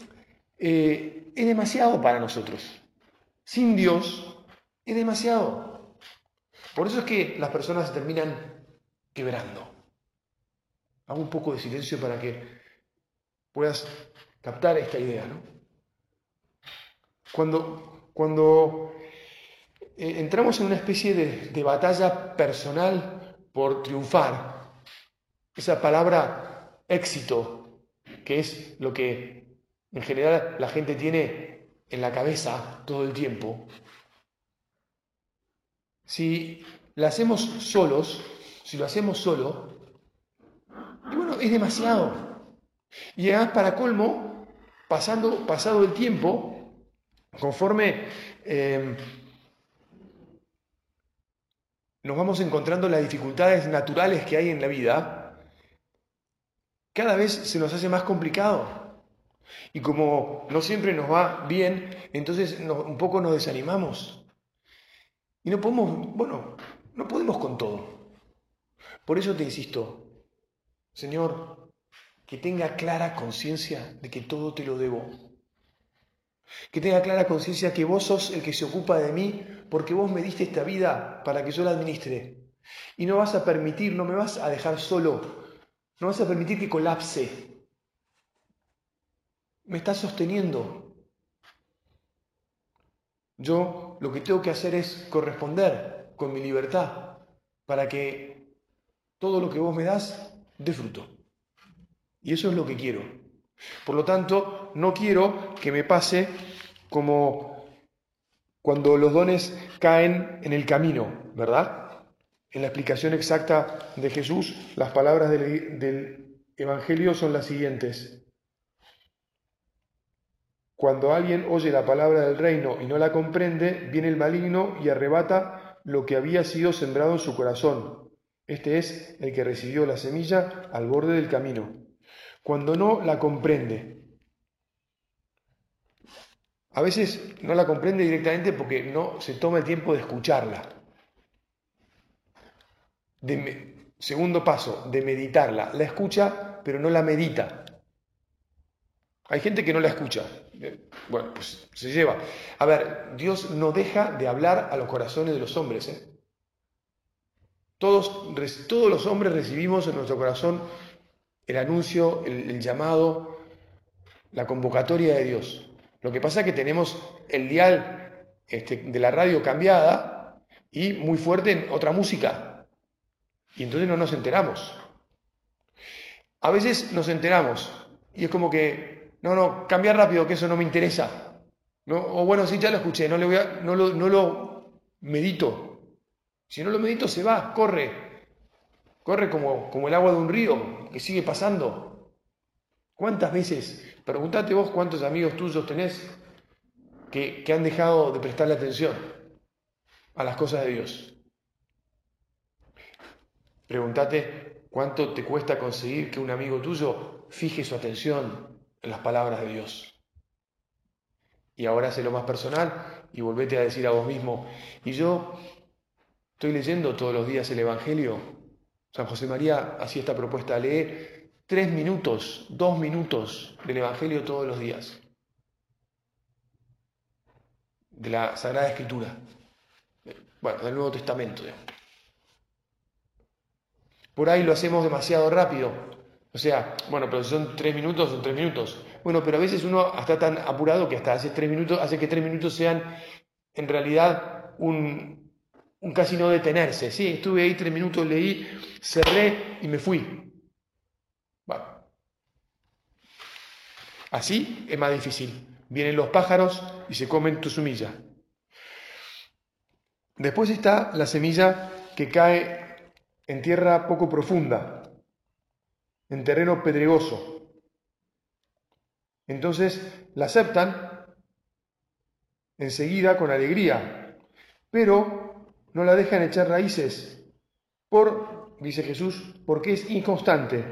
eh, 0.58 1.32
es 1.34 1.46
demasiado 1.46 2.00
para 2.00 2.18
nosotros. 2.18 2.82
Sin 3.44 3.76
Dios 3.76 4.44
es 4.84 4.96
demasiado. 4.96 5.96
Por 6.74 6.86
eso 6.86 7.00
es 7.00 7.04
que 7.04 7.36
las 7.38 7.50
personas 7.50 7.88
se 7.88 7.94
terminan 7.94 8.34
quebrando. 9.12 9.70
Hago 11.06 11.20
un 11.20 11.30
poco 11.30 11.52
de 11.52 11.60
silencio 11.60 11.98
para 11.98 12.20
que 12.20 12.42
puedas 13.52 13.86
captar 14.40 14.76
esta 14.78 14.98
idea. 14.98 15.26
¿no? 15.26 15.55
Cuando, 17.37 18.11
cuando 18.14 18.95
eh, 19.99 20.14
entramos 20.19 20.59
en 20.59 20.66
una 20.66 20.76
especie 20.76 21.12
de, 21.12 21.50
de 21.50 21.62
batalla 21.62 22.35
personal 22.35 23.37
por 23.52 23.83
triunfar, 23.83 24.73
esa 25.55 25.81
palabra 25.81 26.81
éxito, 26.88 27.83
que 28.25 28.38
es 28.38 28.81
lo 28.81 28.93
que 28.95 29.47
en 29.93 30.02
general 30.02 30.57
la 30.59 30.69
gente 30.69 30.95
tiene 30.95 31.69
en 31.90 32.00
la 32.00 32.11
cabeza 32.11 32.83
todo 32.87 33.05
el 33.05 33.12
tiempo, 33.12 33.69
si 36.07 36.64
lo 36.95 37.07
hacemos 37.07 37.43
solos, 37.43 38.25
si 38.64 38.78
lo 38.78 38.87
hacemos 38.87 39.19
solo, 39.19 39.78
bueno, 41.05 41.38
es 41.40 41.50
demasiado. 41.50 42.14
Y 43.14 43.31
además, 43.31 43.52
para 43.52 43.75
colmo, 43.75 44.47
pasando, 44.88 45.47
pasado 45.47 45.85
el 45.85 45.93
tiempo, 45.93 46.55
conforme 47.40 48.05
eh, 48.45 48.97
nos 52.02 52.16
vamos 52.16 52.38
encontrando 52.40 52.88
las 52.88 53.02
dificultades 53.02 53.66
naturales 53.66 54.25
que 54.25 54.37
hay 54.37 54.50
en 54.50 54.61
la 54.61 54.69
vida, 54.69 55.40
cada 56.93 57.16
vez 57.16 57.33
se 57.33 57.59
nos 57.59 57.75
hace 57.75 57.88
más 57.88 58.05
complicado. 58.05 58.87
Y 59.73 59.81
como 59.81 60.47
no 60.50 60.61
siempre 60.61 60.93
nos 60.93 61.11
va 61.11 61.47
bien, 61.47 61.90
entonces 62.12 62.59
un 62.61 62.97
poco 62.97 63.21
nos 63.21 63.33
desanimamos. 63.33 64.25
Y 65.43 65.50
no 65.50 65.61
podemos, 65.61 66.14
bueno, 66.14 66.57
no 66.95 67.09
podemos 67.09 67.38
con 67.38 67.59
todo. 67.59 67.97
Por 69.05 69.19
eso 69.19 69.35
te 69.35 69.45
insisto, 69.45 70.25
Señor, 70.93 71.71
que 72.25 72.38
tenga 72.38 72.76
clara 72.76 73.14
conciencia 73.14 73.95
de 74.00 74.11
que 74.11 74.21
todo 74.21 74.55
te 74.55 74.64
lo 74.64 74.78
debo. 74.78 75.25
Que 76.70 76.80
tenga 76.80 77.02
clara 77.02 77.26
conciencia 77.26 77.74
que 77.74 77.84
vos 77.84 78.04
sos 78.04 78.30
el 78.30 78.42
que 78.42 78.52
se 78.52 78.64
ocupa 78.64 78.98
de 78.98 79.12
mí 79.12 79.46
porque 79.70 79.94
vos 79.94 80.10
me 80.10 80.22
diste 80.22 80.44
esta 80.44 80.62
vida 80.62 81.22
para 81.24 81.44
que 81.44 81.50
yo 81.50 81.64
la 81.64 81.72
administre. 81.72 82.38
Y 82.96 83.06
no 83.06 83.16
vas 83.16 83.34
a 83.34 83.44
permitir, 83.44 83.94
no 83.94 84.04
me 84.04 84.14
vas 84.14 84.38
a 84.38 84.48
dejar 84.48 84.78
solo 84.78 85.46
no 86.00 86.08
vas 86.08 86.20
a 86.20 86.28
permitir 86.28 86.58
que 86.58 86.68
colapse. 86.68 87.64
Me 89.64 89.78
está 89.78 89.94
sosteniendo. 89.94 90.94
Yo 93.38 93.98
lo 94.00 94.12
que 94.12 94.20
tengo 94.20 94.42
que 94.42 94.50
hacer 94.50 94.74
es 94.74 95.06
corresponder 95.10 96.12
con 96.16 96.32
mi 96.32 96.40
libertad 96.42 97.18
para 97.64 97.88
que 97.88 98.54
todo 99.18 99.40
lo 99.40 99.50
que 99.50 99.58
vos 99.58 99.74
me 99.74 99.84
das 99.84 100.34
dé 100.58 100.72
fruto. 100.72 101.06
Y 102.22 102.32
eso 102.32 102.50
es 102.50 102.54
lo 102.54 102.66
que 102.66 102.76
quiero. 102.76 103.02
Por 103.84 103.94
lo 103.94 104.04
tanto, 104.04 104.55
no 104.76 104.92
quiero 104.92 105.54
que 105.61 105.73
me 105.73 105.85
pase 105.85 106.28
como 106.90 107.64
cuando 108.61 108.97
los 108.99 109.12
dones 109.12 109.56
caen 109.80 110.40
en 110.42 110.52
el 110.52 110.66
camino, 110.66 111.06
¿verdad? 111.35 112.02
En 112.50 112.61
la 112.61 112.68
explicación 112.68 113.14
exacta 113.14 113.78
de 113.97 114.11
Jesús, 114.11 114.73
las 114.76 114.90
palabras 114.90 115.30
del, 115.30 116.23
Evangelio 116.59 117.12
son 117.12 117.35
las 117.35 117.45
siguientes. 117.45 118.25
Cuando 120.75 121.12
alguien 121.12 121.47
oye 121.50 121.71
la 121.71 121.85
palabra 121.85 122.26
del 122.26 122.38
reino 122.38 122.80
y 122.80 122.87
no 122.87 122.97
la 122.97 123.12
comprende, 123.12 123.88
viene 123.92 124.09
el 124.09 124.16
maligno 124.16 124.76
y 124.83 124.88
arrebata 124.88 125.78
lo 125.85 126.06
que 126.06 126.16
había 126.16 126.45
sido 126.45 126.73
sembrado 126.73 127.12
en 127.12 127.18
su 127.18 127.37
corazón. 127.37 128.11
Este 128.47 128.78
es 128.78 129.16
el 129.21 129.35
que 129.35 129.45
recibió 129.45 129.85
la 129.85 129.99
semilla 129.99 130.71
al 130.73 130.87
borde 130.87 131.14
del 131.14 131.28
camino. 131.28 131.87
Cuando 132.42 132.75
no 132.75 133.02
la 133.02 133.18
comprende. 133.18 133.95
A 136.76 136.83
veces 136.83 137.35
no 137.42 137.54
la 137.54 137.66
comprende 137.66 138.04
directamente 138.04 138.52
porque 138.52 138.85
no 138.85 139.21
se 139.21 139.35
toma 139.35 139.59
el 139.59 139.64
tiempo 139.64 139.92
de 139.92 140.00
escucharla 140.00 140.76
segundo 143.99 144.45
paso, 144.45 144.88
de 144.90 145.02
meditarla. 145.02 145.73
La 145.73 145.85
escucha, 145.85 146.61
pero 146.62 146.78
no 146.78 146.90
la 146.90 147.02
medita. 147.02 147.64
Hay 149.28 149.40
gente 149.40 149.64
que 149.64 149.73
no 149.73 149.80
la 149.80 149.88
escucha. 149.88 150.25
Bueno, 151.09 151.35
pues 151.35 151.68
se 151.75 151.90
lleva. 151.90 152.16
A 152.59 152.66
ver, 152.66 153.16
Dios 153.16 153.50
no 153.50 153.73
deja 153.73 154.12
de 154.12 154.28
hablar 154.28 154.68
a 154.71 154.76
los 154.76 154.88
corazones 154.88 155.35
de 155.35 155.40
los 155.40 155.56
hombres. 155.56 155.88
¿eh? 155.88 156.09
Todos, 157.78 158.35
todos 158.68 158.90
los 158.90 159.06
hombres 159.06 159.33
recibimos 159.33 159.87
en 159.88 159.97
nuestro 159.97 160.16
corazón 160.16 160.62
el 161.47 161.56
anuncio, 161.56 162.25
el, 162.25 162.61
llamado, 162.61 163.38
la 164.33 164.47
convocatoria 164.47 165.14
de 165.14 165.25
Dios. 165.25 165.71
Lo 166.06 166.12
que 166.12 166.20
pasa 166.20 166.38
es 166.38 166.46
que 166.46 166.52
tenemos 166.52 167.02
el 167.28 167.48
dial 167.48 168.28
este, 168.46 168.76
de 168.76 169.00
la 169.00 169.10
radio 169.10 169.42
cambiada 169.42 170.38
y 170.70 170.92
muy 170.92 171.18
fuerte 171.18 171.50
en 171.50 171.66
otra 171.72 171.90
música. 171.90 172.64
Y 173.56 173.64
entonces 173.64 173.88
no 173.88 173.96
nos 173.96 174.12
enteramos. 174.12 174.72
A 176.42 176.52
veces 176.52 176.92
nos 176.92 177.08
enteramos 177.08 177.88
y 178.14 178.26
es 178.26 178.30
como 178.30 178.48
que, 178.48 179.14
no, 179.22 179.34
no, 179.34 179.66
cambia 179.66 179.94
rápido, 179.94 180.28
que 180.28 180.34
eso 180.34 180.46
no 180.46 180.56
me 180.56 180.62
interesa. 180.62 181.40
¿No? 181.86 181.96
O 181.96 182.25
bueno, 182.25 182.46
sí, 182.46 182.60
ya 182.60 182.70
lo 182.70 182.76
escuché, 182.76 183.08
no, 183.08 183.18
lo, 183.18 183.92
no 183.92 184.08
lo 184.08 184.80
medito. 185.00 185.80
Si 186.46 186.62
no 186.62 186.70
lo 186.70 186.78
medito, 186.78 187.08
se 187.08 187.25
va, 187.25 187.52
corre. 187.52 187.90
Corre 189.02 189.28
como, 189.28 189.72
como 189.72 189.88
el 189.88 189.94
agua 189.94 190.12
de 190.12 190.18
un 190.18 190.28
río 190.28 190.88
que 190.88 191.00
sigue 191.00 191.25
pasando. 191.25 192.12
¿Cuántas 192.94 193.32
veces? 193.32 193.95
Preguntate 194.06 194.54
vos 194.54 194.70
cuántos 194.70 195.02
amigos 195.02 195.36
tuyos 195.36 195.66
tenés 195.66 196.08
que, 197.10 197.42
que 197.42 197.52
han 197.52 197.64
dejado 197.64 198.12
de 198.12 198.20
prestarle 198.20 198.54
atención 198.54 198.94
a 200.14 200.22
las 200.22 200.36
cosas 200.36 200.64
de 200.64 200.70
Dios. 200.70 201.16
Pregúntate 203.66 204.62
cuánto 204.70 205.12
te 205.12 205.25
cuesta 205.25 205.58
conseguir 205.58 206.12
que 206.12 206.20
un 206.20 206.30
amigo 206.30 206.60
tuyo 206.60 207.26
fije 207.30 207.64
su 207.64 207.75
atención 207.75 208.60
en 208.80 208.90
las 208.90 209.00
palabras 209.00 209.40
de 209.40 209.48
Dios. 209.48 210.00
Y 211.56 211.66
ahora 211.66 211.90
lo 212.00 212.12
más 212.12 212.22
personal 212.22 213.08
y 213.12 213.22
volvete 213.22 213.58
a 213.58 213.62
decir 213.62 213.88
a 213.88 213.90
vos 213.90 214.06
mismo, 214.06 214.46
y 214.84 214.92
yo 214.92 215.36
estoy 216.34 216.52
leyendo 216.52 216.94
todos 216.94 217.12
los 217.12 217.26
días 217.26 217.50
el 217.50 217.58
Evangelio. 217.58 218.20
San 218.92 219.06
José 219.06 219.26
María 219.26 219.76
hacía 219.80 220.00
esta 220.00 220.14
propuesta, 220.14 220.60
lee 220.60 221.25
tres 221.46 221.70
minutos, 221.70 222.46
dos 222.48 222.78
minutos 222.78 223.56
del 223.64 223.78
Evangelio 223.78 224.24
todos 224.24 224.46
los 224.46 224.58
días, 224.58 225.00
de 227.90 228.10
la 228.10 228.36
Sagrada 228.36 228.68
Escritura, 228.68 229.16
bueno, 230.40 230.62
del 230.62 230.74
Nuevo 230.74 230.90
Testamento. 230.90 231.42
Por 234.14 234.30
ahí 234.30 234.42
lo 234.42 234.52
hacemos 234.52 234.82
demasiado 234.82 235.28
rápido. 235.30 235.72
O 236.32 236.38
sea, 236.38 236.76
bueno, 236.90 237.08
pero 237.08 237.22
si 237.24 237.30
son 237.30 237.56
tres 237.56 237.74
minutos, 237.74 238.10
son 238.10 238.22
tres 238.22 238.34
minutos. 238.34 238.84
Bueno, 239.04 239.22
pero 239.22 239.38
a 239.38 239.40
veces 239.40 239.64
uno 239.64 239.92
está 239.98 240.18
tan 240.18 240.38
apurado 240.38 240.88
que 240.88 240.96
hasta 240.96 241.14
hace 241.14 241.30
tres 241.30 241.48
minutos, 241.48 241.78
hace 241.80 241.98
que 241.98 242.08
tres 242.08 242.22
minutos 242.22 242.54
sean 242.54 242.82
en 243.54 243.68
realidad 243.68 244.54
un, 244.58 245.32
un 245.80 245.92
casi 245.92 246.16
no 246.16 246.28
detenerse. 246.28 246.90
Sí, 246.90 247.08
estuve 247.08 247.42
ahí 247.42 247.54
tres 247.54 247.72
minutos, 247.72 248.06
leí, 248.06 248.46
cerré 248.80 249.58
y 249.62 249.68
me 249.68 249.78
fui. 249.78 250.32
Bueno. 251.46 251.64
Así 254.16 254.66
es 254.70 254.78
más 254.78 254.90
difícil. 254.94 255.46
Vienen 255.68 255.94
los 255.94 256.08
pájaros 256.08 256.62
y 256.88 256.94
se 256.94 257.06
comen 257.06 257.38
tu 257.38 257.50
semilla. 257.50 257.92
Después 260.16 260.49
está 260.49 260.90
la 260.94 261.04
semilla 261.04 261.70
que 261.94 262.08
cae 262.08 262.94
en 263.26 263.42
tierra 263.42 263.87
poco 263.87 264.08
profunda, 264.08 264.85
en 266.08 266.25
terreno 266.25 266.62
pedregoso. 266.62 267.61
Entonces 269.26 269.82
la 270.14 270.25
aceptan 270.25 271.04
enseguida 272.56 273.18
con 273.18 273.30
alegría, 273.30 274.16
pero 274.70 275.52
no 275.75 275.85
la 275.85 275.94
dejan 275.94 276.23
echar 276.23 276.49
raíces 276.49 277.23
por, 277.90 278.56
dice 278.61 278.82
Jesús, 278.82 279.35
porque 279.44 279.75
es 279.75 279.90
inconstante. 279.90 280.64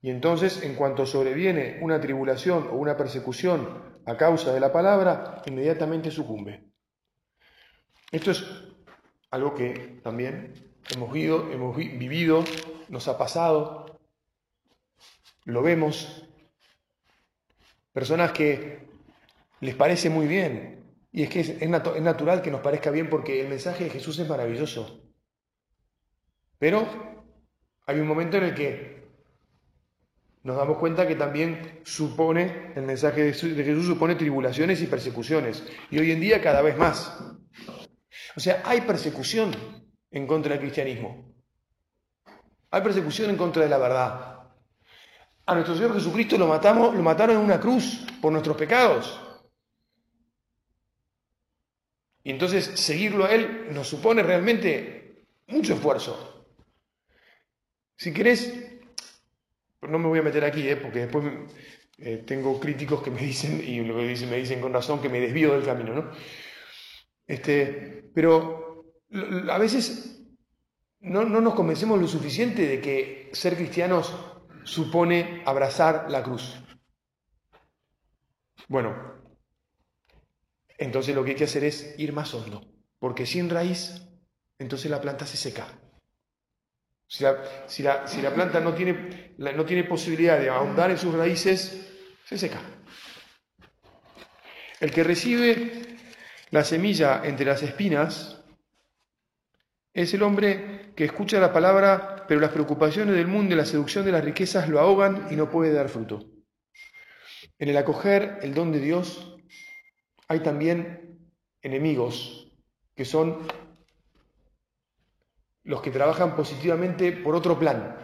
Y 0.00 0.10
entonces, 0.10 0.62
en 0.62 0.74
cuanto 0.74 1.06
sobreviene 1.06 1.78
una 1.82 2.00
tribulación 2.00 2.68
o 2.70 2.76
una 2.76 2.96
persecución 2.96 4.00
a 4.06 4.16
causa 4.16 4.52
de 4.52 4.60
la 4.60 4.72
palabra, 4.72 5.42
inmediatamente 5.46 6.10
sucumbe. 6.10 6.64
Esto 8.10 8.30
es 8.30 8.44
algo 9.30 9.54
que 9.54 10.00
también 10.02 10.54
hemos 10.94 11.12
vivido, 11.12 11.50
hemos 11.50 11.76
vivido 11.76 12.44
nos 12.88 13.06
ha 13.08 13.18
pasado, 13.18 13.98
lo 15.44 15.62
vemos 15.62 16.28
Personas 17.98 18.30
que 18.30 18.78
les 19.58 19.74
parece 19.74 20.08
muy 20.08 20.28
bien. 20.28 20.84
Y 21.10 21.24
es 21.24 21.30
que 21.30 21.40
es, 21.40 21.68
natural 21.68 22.42
que 22.42 22.50
nos 22.52 22.60
parezca 22.60 22.92
bien 22.92 23.10
porque 23.10 23.40
el 23.40 23.48
mensaje 23.48 23.82
de 23.82 23.90
Jesús 23.90 24.20
es 24.20 24.28
maravilloso. 24.28 25.02
Pero 26.60 26.86
hay 27.86 27.98
un 27.98 28.06
momento 28.06 28.36
en 28.36 28.44
el 28.44 28.54
que 28.54 28.97
nos 30.42 30.56
damos 30.56 30.78
cuenta 30.78 31.06
que 31.06 31.16
también 31.16 31.80
supone, 31.84 32.72
el 32.74 32.82
mensaje 32.82 33.24
de 33.24 33.32
Jesús 33.32 33.86
supone 33.86 34.14
tribulaciones 34.14 34.80
y 34.82 34.86
persecuciones. 34.86 35.64
Y 35.90 35.98
hoy 35.98 36.12
en 36.12 36.20
día 36.20 36.40
cada 36.40 36.62
vez 36.62 36.76
más. 36.76 37.18
O 38.36 38.40
sea, 38.40 38.62
hay 38.64 38.82
persecución 38.82 39.52
en 40.10 40.26
contra 40.26 40.52
del 40.52 40.60
cristianismo. 40.60 41.34
Hay 42.70 42.82
persecución 42.82 43.30
en 43.30 43.36
contra 43.36 43.62
de 43.62 43.68
la 43.68 43.78
verdad. 43.78 44.38
A 45.46 45.54
nuestro 45.54 45.74
Señor 45.74 45.94
Jesucristo 45.94 46.36
lo, 46.36 46.46
matamos, 46.46 46.94
lo 46.94 47.02
mataron 47.02 47.36
en 47.36 47.42
una 47.42 47.58
cruz 47.58 48.06
por 48.20 48.30
nuestros 48.30 48.56
pecados. 48.56 49.20
Y 52.22 52.30
entonces 52.30 52.66
seguirlo 52.74 53.24
a 53.24 53.32
Él 53.32 53.68
nos 53.70 53.88
supone 53.88 54.22
realmente 54.22 55.24
mucho 55.46 55.74
esfuerzo. 55.74 56.46
Si 57.96 58.12
querés, 58.12 58.77
no 59.82 59.98
me 59.98 60.08
voy 60.08 60.18
a 60.18 60.22
meter 60.22 60.44
aquí, 60.44 60.68
¿eh? 60.68 60.76
porque 60.76 61.00
después 61.00 61.24
eh, 61.98 62.24
tengo 62.26 62.58
críticos 62.58 63.02
que 63.02 63.10
me 63.10 63.20
dicen, 63.20 63.62
y 63.64 63.80
lo 63.80 63.96
que 63.96 64.08
dicen, 64.08 64.30
me 64.30 64.36
dicen 64.36 64.60
con 64.60 64.72
razón, 64.72 65.00
que 65.00 65.08
me 65.08 65.20
desvío 65.20 65.52
del 65.54 65.64
camino, 65.64 65.94
¿no? 65.94 66.10
Este, 67.26 68.10
pero 68.14 68.84
a 69.50 69.58
veces 69.58 70.22
no, 71.00 71.24
no 71.24 71.40
nos 71.40 71.54
convencemos 71.54 72.00
lo 72.00 72.08
suficiente 72.08 72.66
de 72.66 72.80
que 72.80 73.30
ser 73.32 73.56
cristianos 73.56 74.14
supone 74.64 75.42
abrazar 75.44 76.10
la 76.10 76.22
cruz. 76.22 76.62
Bueno, 78.68 79.18
entonces 80.76 81.14
lo 81.14 81.24
que 81.24 81.30
hay 81.30 81.36
que 81.36 81.44
hacer 81.44 81.64
es 81.64 81.94
ir 81.98 82.12
más 82.12 82.32
hondo, 82.34 82.66
porque 82.98 83.26
sin 83.26 83.50
raíz, 83.50 84.08
entonces 84.58 84.90
la 84.90 85.00
planta 85.00 85.26
se 85.26 85.36
seca. 85.36 85.66
Si 87.08 87.22
la, 87.82 88.34
planta 88.34 88.60
no 88.60 88.74
tiene, 88.74 89.27
no 89.38 89.64
tiene 89.64 89.84
posibilidad 89.84 90.38
de 90.38 90.48
ahondar 90.48 90.90
en 90.90 90.98
sus 90.98 91.14
raíces, 91.14 91.88
se 92.24 92.36
seca. 92.36 92.60
El 94.80 94.90
que 94.90 95.04
recibe 95.04 95.96
la 96.50 96.64
semilla 96.64 97.22
entre 97.24 97.46
las 97.46 97.62
espinas 97.62 98.42
es 99.94 100.12
el 100.14 100.22
hombre 100.22 100.92
que 100.94 101.04
escucha 101.04 101.40
la 101.40 101.52
palabra 101.52 102.18
pero 102.28 102.40
las 102.40 102.50
preocupaciones 102.50 103.14
del 103.14 103.26
mundo 103.26 103.54
y 103.54 103.56
la 103.56 103.64
seducción 103.64 104.04
de 104.04 104.12
las 104.12 104.22
riquezas 104.22 104.68
lo 104.68 104.78
ahogan 104.78 105.28
y 105.30 105.36
no 105.36 105.50
puede 105.50 105.72
dar 105.72 105.88
fruto. 105.88 106.26
En 107.58 107.70
el 107.70 107.76
acoger 107.76 108.38
el 108.42 108.54
don 108.54 108.70
de 108.70 108.80
Dios 108.80 109.36
hay 110.28 110.40
también 110.40 111.32
enemigos, 111.62 112.52
que 112.94 113.06
son 113.06 113.48
los 115.64 115.80
que 115.80 115.90
trabajan 115.90 116.36
positivamente 116.36 117.12
por 117.12 117.34
otro 117.34 117.58
plan, 117.58 117.96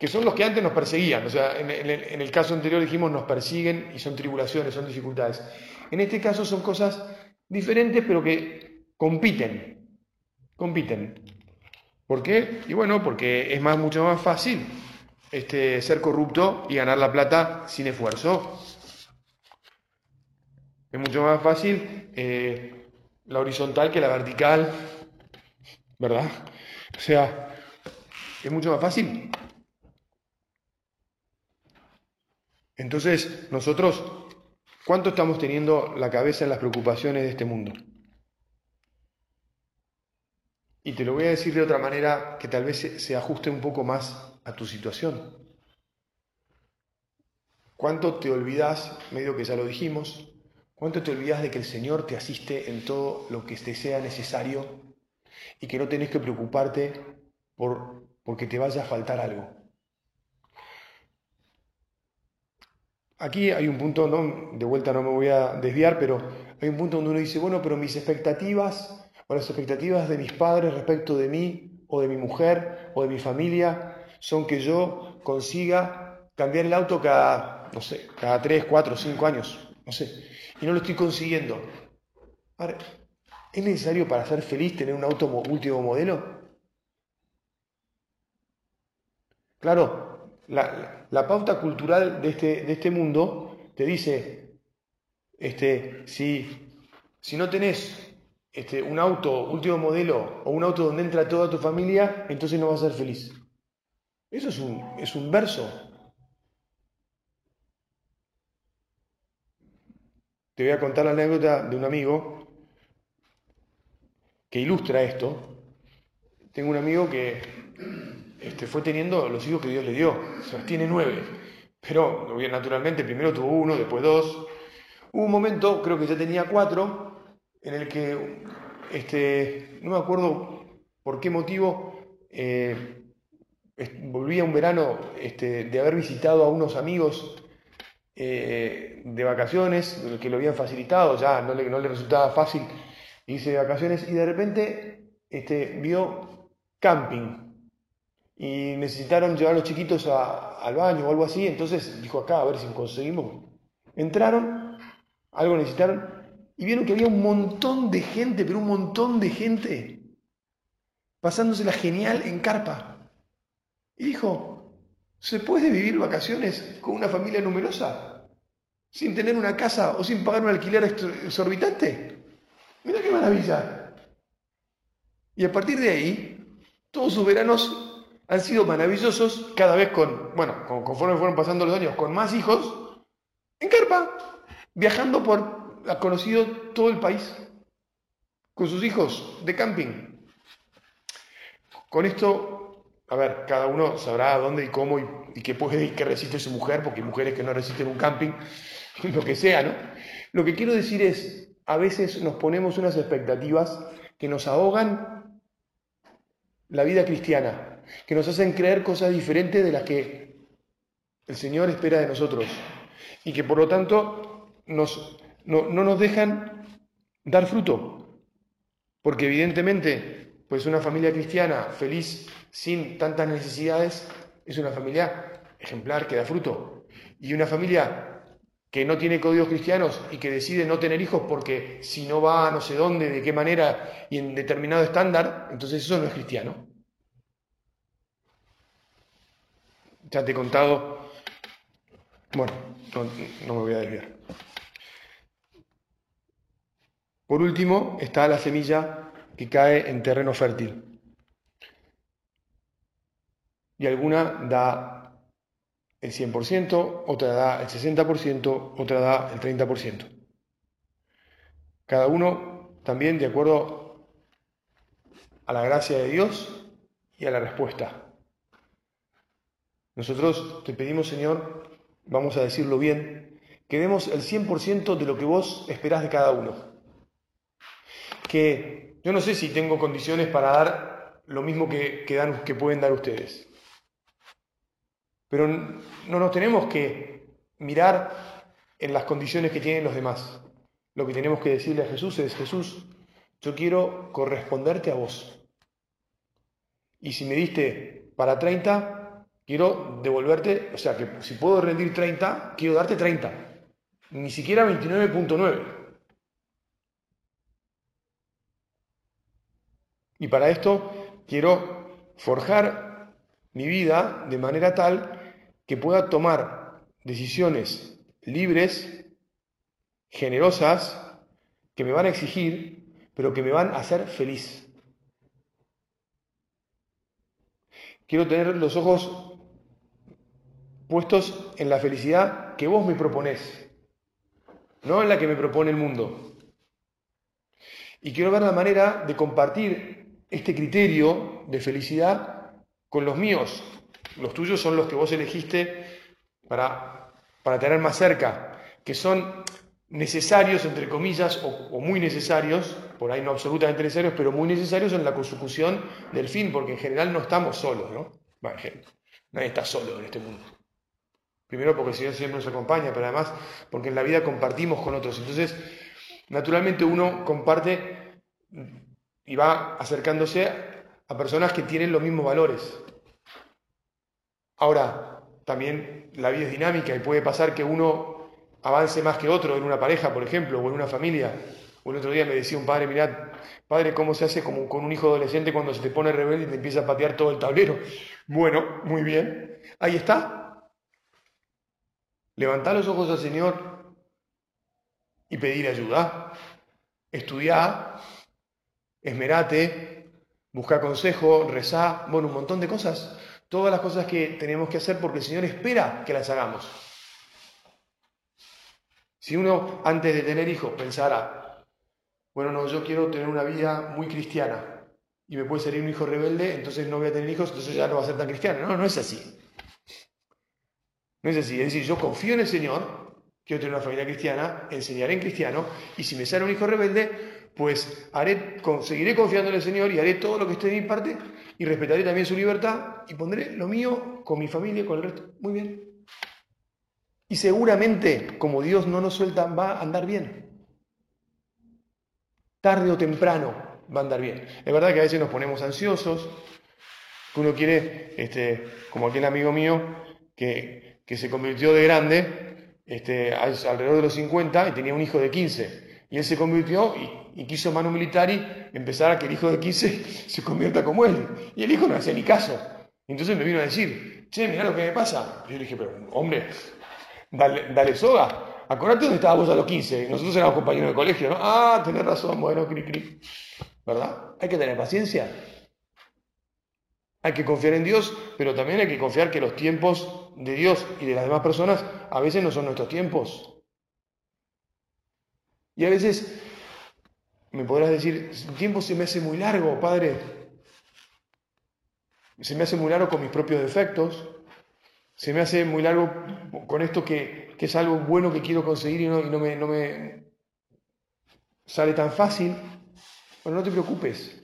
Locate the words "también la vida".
375.44-376.46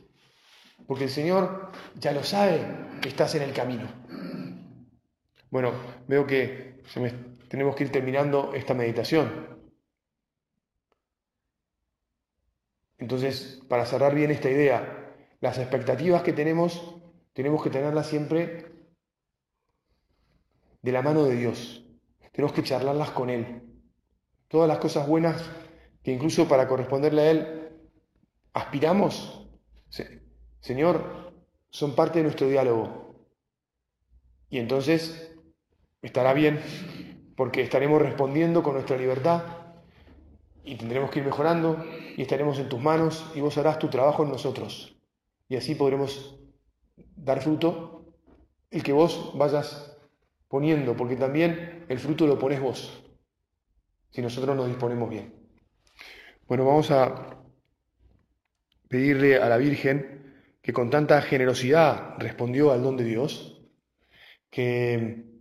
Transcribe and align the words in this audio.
porque 0.87 1.05
el 1.05 1.11
Señor 1.11 1.73
ya 1.95 2.13
lo 2.13 2.23
sabe 2.23 2.61
que 3.01 3.09
estás 3.09 3.35
en 3.37 3.43
el 3.43 3.55
camino. 3.55 3.89
Bueno, 5.51 5.73
veo 6.09 6.27
que 6.27 6.83
tenemos 7.49 7.77
que 7.77 7.85
ir 7.85 7.93
terminando 7.93 8.53
esta 8.55 8.75
meditación. 8.75 9.57
Entonces, 12.99 13.63
para 13.69 13.87
cerrar 13.87 14.15
bien 14.15 14.31
esta 14.31 14.51
idea, 14.51 15.15
las 15.41 15.59
expectativas 15.59 16.23
que 16.23 16.33
tenemos, 16.33 16.97
tenemos 17.33 17.63
que 17.63 17.71
tenerlas 17.71 18.07
siempre 18.07 18.73
de 20.83 20.93
la 20.93 21.03
mano 21.03 21.25
de 21.25 21.37
Dios. 21.37 21.85
Tenemos 22.33 22.53
que 22.53 22.63
charlarlas 22.63 23.11
con 23.11 23.31
Él. 23.31 23.63
Todas 24.49 24.69
las 24.69 24.79
cosas 24.79 25.07
buenas 25.07 25.43
que 26.03 26.13
incluso 26.13 26.49
para 26.49 26.69
corresponderle 26.69 27.23
a 27.23 27.31
Él 27.31 27.71
aspiramos, 28.53 29.49
Señor, 30.61 31.33
son 31.69 31.95
parte 31.95 32.19
de 32.19 32.25
nuestro 32.25 32.49
diálogo. 32.49 33.27
Y 34.49 34.59
entonces 34.59 35.36
estará 36.07 36.33
bien 36.33 36.61
porque 37.37 37.63
estaremos 37.63 38.01
respondiendo 38.01 38.63
con 38.63 38.75
nuestra 38.75 38.97
libertad 38.97 39.43
y 40.65 40.75
tendremos 40.77 41.11
que 41.11 41.21
ir 41.21 41.25
mejorando 41.25 41.85
y 42.17 42.23
estaremos 42.23 42.59
en 42.59 42.69
tus 42.69 42.81
manos 42.81 43.31
y 43.35 43.41
vos 43.41 43.57
harás 43.59 43.79
tu 43.79 43.89
trabajo 43.89 44.25
en 44.25 44.31
nosotros. 44.31 44.97
Y 45.49 45.57
así 45.57 45.75
podremos 45.75 46.41
dar 47.15 47.41
fruto 47.41 48.07
el 48.71 48.83
que 48.83 48.93
vos 48.93 49.33
vayas 49.37 49.97
poniendo, 50.49 50.97
porque 50.97 51.17
también 51.17 51.85
el 51.89 51.99
fruto 51.99 52.27
lo 52.27 52.39
pones 52.39 52.61
vos, 52.61 53.05
si 54.11 54.23
nosotros 54.23 54.57
nos 54.57 54.67
disponemos 54.67 55.09
bien. 55.09 55.35
Bueno, 56.49 56.65
vamos 56.65 56.91
a 56.91 57.39
pedirle 58.89 59.37
a 59.37 59.49
la 59.49 59.57
Virgen 59.57 60.17
que 60.63 60.73
con 60.73 60.91
tanta 60.91 61.21
generosidad 61.23 62.17
respondió 62.19 62.73
al 62.73 62.83
don 62.83 62.97
de 62.97 63.05
Dios, 63.05 63.63
que, 64.51 65.36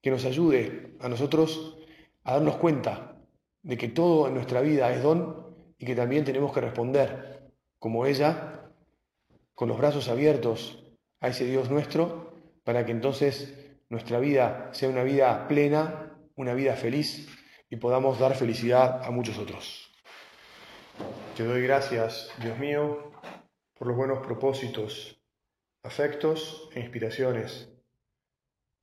que 0.00 0.10
nos 0.10 0.24
ayude 0.24 0.96
a 1.00 1.08
nosotros 1.08 1.78
a 2.24 2.34
darnos 2.34 2.56
cuenta 2.56 3.16
de 3.62 3.76
que 3.76 3.88
todo 3.88 4.28
en 4.28 4.34
nuestra 4.34 4.60
vida 4.60 4.92
es 4.92 5.02
don 5.02 5.56
y 5.78 5.86
que 5.86 5.94
también 5.94 6.24
tenemos 6.24 6.52
que 6.52 6.60
responder 6.60 7.50
como 7.78 8.06
ella, 8.06 8.70
con 9.54 9.68
los 9.68 9.78
brazos 9.78 10.08
abiertos 10.08 10.84
a 11.20 11.28
ese 11.28 11.44
Dios 11.44 11.70
nuestro, 11.70 12.32
para 12.64 12.84
que 12.84 12.92
entonces 12.92 13.54
nuestra 13.88 14.18
vida 14.20 14.70
sea 14.72 14.88
una 14.88 15.02
vida 15.02 15.48
plena, 15.48 16.18
una 16.36 16.54
vida 16.54 16.74
feliz 16.74 17.28
y 17.70 17.76
podamos 17.76 18.18
dar 18.18 18.34
felicidad 18.34 19.02
a 19.04 19.10
muchos 19.10 19.38
otros. 19.38 19.90
Te 21.36 21.44
doy 21.44 21.62
gracias, 21.62 22.30
Dios 22.42 22.58
mío, 22.58 23.12
por 23.74 23.88
los 23.88 23.96
buenos 23.96 24.18
propósitos, 24.18 25.20
afectos 25.82 26.68
e 26.74 26.80
inspiraciones 26.80 27.77